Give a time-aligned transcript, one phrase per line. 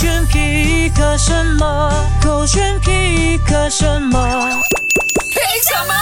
[0.00, 1.92] 选皮克什么？
[2.24, 4.18] 狗选皮克什么？
[5.30, 5.94] 凭什么？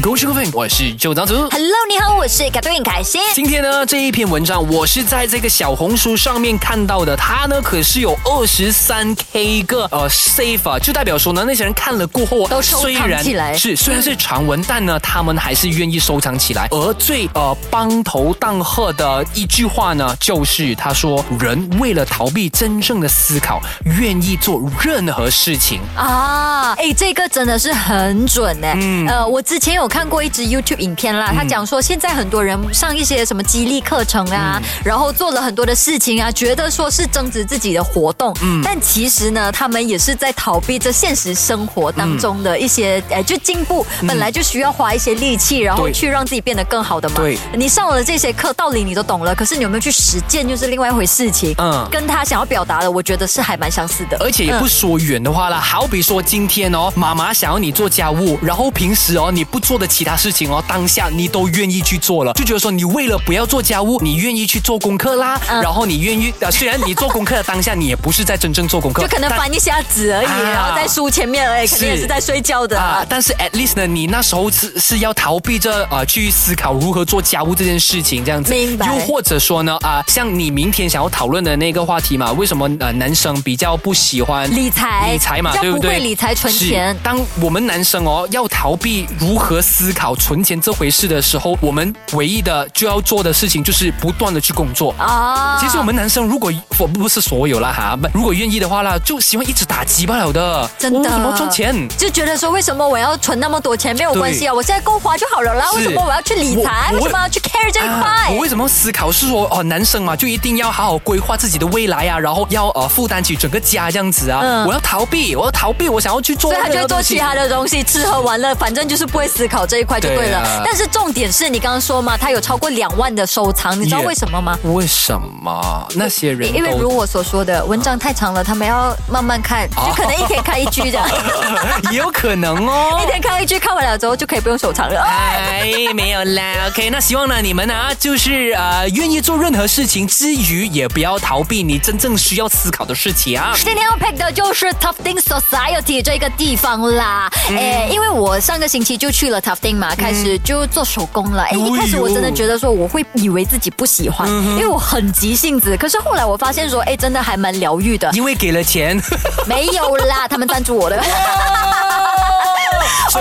[0.00, 1.34] 狗血粉，我是周长祖。
[1.34, 3.20] Hello，你好，我是 Catherine 凯欣。
[3.34, 16.66] 今天呢，这一篇文章我是在这个小红书上面看到的，它呢可是有二十三 K 个呃 save 啊，就代表说呢，那些人看了过后，都收藏虽然起来是虽然是长文，但呢，他们还是愿意收藏起来。
[16.70, 25.80] 而最呃帮头当贺的一句话呢，就是他说，人为了逃避真正的思考，愿意做任何事情。
[25.94, 28.68] 啊，哎，这个真的是很准呢。
[28.76, 34.68] 嗯呃，我之前有看过一支 YouTube 影片啦，他讲说现在很多人上一些什么激励课程啊，嗯。
[34.84, 38.62] 然后做了很多的事情啊，觉得说是增值自己的活动，嗯。
[38.64, 47.16] 但其实呢，他们也是在逃避这现实生活当中的一些，呃，就进步本来就需要花一些力气，然后去让自己变得更好的嘛。
[47.16, 47.36] 对。
[47.54, 51.52] 你上了这些课，道理你都懂了，可是你有没有去实践，就是另外一回事情。
[51.58, 51.84] 嗯。
[51.90, 54.16] 跟他想要表达的，我觉得是还蛮相似的。
[54.20, 72.78] 而且也不说远的话啦，好比说今天哦，妈妈想要你做家务，然后平时哦你不做的其他事情哦，当下你都愿意去做了，就觉得说你为了不要做家务，你愿意去做功课啦，嗯然后你愿意呃，虽然你做功课的当下你也不是在真正做功课， 就可能翻一下纸而已，啊然后在书前面而已，肯定也是在睡觉的。
[72.78, 78.52] 啊，但是 at least 呢，你那时候是是要逃避着呃去思考如何做家务这件事情，这样子。
[78.52, 85.90] 明白又或者说呢，啊、像你明天想要讨论的那个话题嘛，为什么呃男生比较不喜欢理财理财嘛，对不对？
[85.90, 94.92] 不会理财存钱是当我们男生哦要逃避如何思考存钱这回事的时候，我们唯一的就要做的事情就是不断的去工作。
[94.98, 100.68] 啊其实我们男生如果我不是所有啦哈，如果愿意的话啦，就喜欢一直打击罢了的。
[100.76, 101.88] 真的我为什么要赚钱？
[101.96, 103.94] 就觉得说，为什么我要存那么多钱？
[103.96, 105.70] 没有关系啊，我现在够花就好了啦。
[105.76, 106.90] 为什么我要去理财？
[106.94, 108.38] 为什么要去 care 这一啊块我？
[108.38, 114.40] 为什么思考是说哦，男生嘛就一定要好好规划自己的未来啊，然后要呃负担起整个家这样子啊。
[114.42, 120.40] 嗯我要逃避，我要逃避，我想要去做所以他就会做其他的东西，吃喝玩乐，反正就是不会思考这一块就对了。
[120.40, 124.58] 对啊但是重点是你刚刚说嘛，他有超过两万的收藏，你知道为什么吗？
[124.64, 131.08] 为什么那些人因为如我所说的，文章太长了，他们要慢慢看， 就可能一天看一句这样，
[131.90, 133.10] 也有可能哦一。
[133.10, 135.00] 天看一句，看完了之后就可以不用收藏了。
[135.00, 143.52] 哎，没有啦，OK，那希望呢你们啊，就是呃愿意做任何事情之余，也不要逃避你真正需要思考的事情啊。
[143.56, 147.28] 今天要 pick 的就是 Tufting Society 这个地方啦。
[147.50, 151.42] 嗯、因为我上个星期就去了 Tufting 嘛，开始就做手工了。
[151.42, 155.76] 哎，一开始我真的觉得说我会以为自己不喜欢，因为我很急性子。
[155.76, 158.08] 可是后来我发现说，哎，真的还蛮疗愈的。
[158.12, 158.96] 因为给了钱，
[159.48, 161.02] 没有啦，他们赞助我的。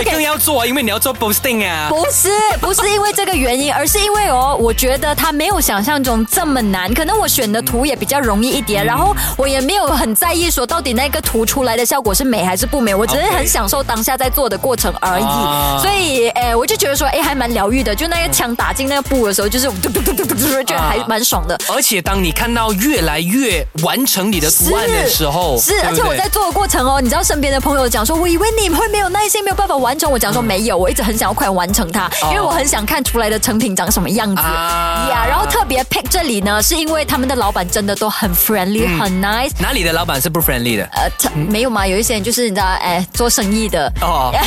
[0.04, 1.88] 所以更要做，因为你要做 boosting 啊。
[1.90, 2.30] 不是，
[2.62, 6.94] 不是因为这个原因，而是因为哦，我觉得它没有想象中这么难。
[6.94, 15.24] 可能我选的图也比较容易一嗯点，然后我也没有很在意说到底那个图出来的效果是美还是不美，我只是很享受当下在做的过程而已。
[15.24, 17.94] 啊所以，哎，我就觉得说，哎，还蛮疗愈的。
[17.94, 20.09] 就那个枪打进那个布的时候，就是嘟嘟嘟
[20.40, 21.58] 嘟嘟嘟，觉得还蛮爽的。
[21.70, 30.10] 而且当你看到越来越完成你的图案的时候，是，对对而且我在做的过程哦，你知道身边的朋友讲说，我以为你会没有耐心，没有办法完成。
[30.10, 34.42] 我讲说没有，我一直很想要快完成它，因为我很想看出来的成品长什么样子。
[34.42, 39.52] 啊呀然后特别 pick 这里呢，是因为他们的老板真的都很 friendly，、很 nice。
[39.60, 40.84] 哪里的老板是不 friendly 的？
[40.94, 41.86] 呃，他没有嘛？
[41.86, 43.92] 有一些人就是你知道，哎，做生意的。
[44.02, 44.42] 哦，掉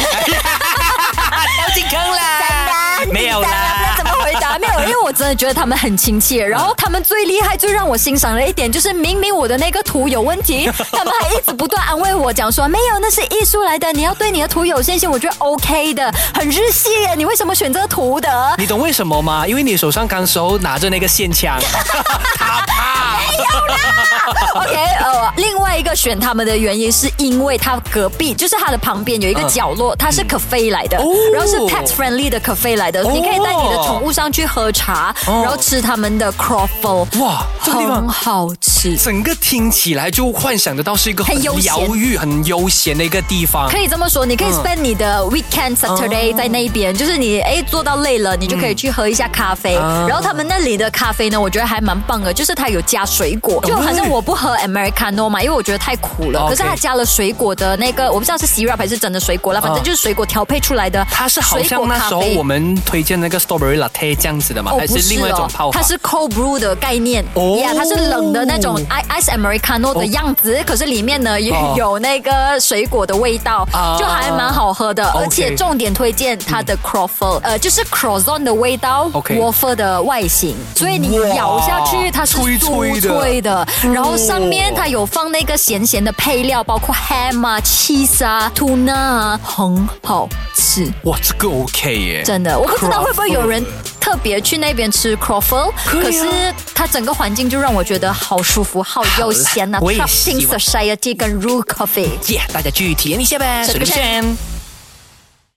[1.75, 3.51] 进坑啦，没有不知
[4.53, 4.69] 啦道。
[4.69, 4.79] 怎么回答？
[4.79, 6.47] 没有，因为我真的觉得他们很亲切。
[6.47, 15.11] 然后他们最厉害、最让我欣赏的一点，就是明明我的那个图有问题， 他们还一直不断安慰我，讲说没有，那是艺术来的，你要对你的图有信心。
[15.11, 17.15] 我觉得 OK 的，很日系耶。
[17.15, 18.55] 你为什么选这个图的？
[18.59, 19.47] 你懂为什么吗？
[19.47, 23.77] 因为你手上刚手拿着那个线枪， 没有啦。
[24.55, 25.42] OK，呃，另
[25.73, 31.07] 外一个选他们的原因是因为他隔壁就是他的旁边有一个角落，它是 cafe 来的，哦。
[31.33, 35.41] 然后是 pet friendly 的 cafe 来的，你可以带你的宠物上去喝茶，哦。
[35.43, 38.95] 然后吃他们的 croffle，哇，这个地很方好吃。
[38.99, 41.73] 整个听起来就幻想得到是一个很很悠闲。
[41.75, 43.67] 疗愈、很悠闲的一个地方。
[43.71, 49.75] 可以这么说，你可以 spend 你的 weekend Saturday 在那边，就是你哎做到累了，你就可以去喝一下咖啡。
[49.77, 50.05] 啊。
[50.07, 56.49] 然后他们那里的咖啡呢，我觉得还蛮棒的，就是它有加水果，就好像我不喝 Americano 嘛，因为我觉得太苦了。
[56.49, 64.73] 可是它加了水果的那个，我不知道是 syrup 还是真的水果了，反正就是水果调配出来的它是好像那时候我们推荐那个 strawberry latte 这样子的吗？
[64.73, 65.81] 哦，还是另外一种哦泡，法？
[65.81, 67.57] 它是 cold brew 的概念，哦。
[67.59, 68.77] 呀，它是冷的那种
[69.09, 71.75] ice americano 的样子，可是里面呢也哦。
[71.77, 73.97] 有那个水果的味道，啊。
[73.99, 90.91] 就还蛮好喝的，而且重点推荐它的 croffle，呃，就是 croissant 的味道 waffle 的外形，所以你哇咬下去它是酥脆的，然后上面它有放那个咸咸的配料，包括 ham 啊、cheese 啊、tuna 啊，很好吃。
[91.05, 93.65] 哇，这个 OK 耶，真的，我不知道会不会有人
[94.01, 102.11] 特别去那边吃 croffle，可以啊可是它整个环境就让我觉得好舒服、好悠闲呐、我也 Trusting Society 跟 Rule Coffee。
[102.33, 104.37] 耶大家去体验一下呗，手这个手这个圈。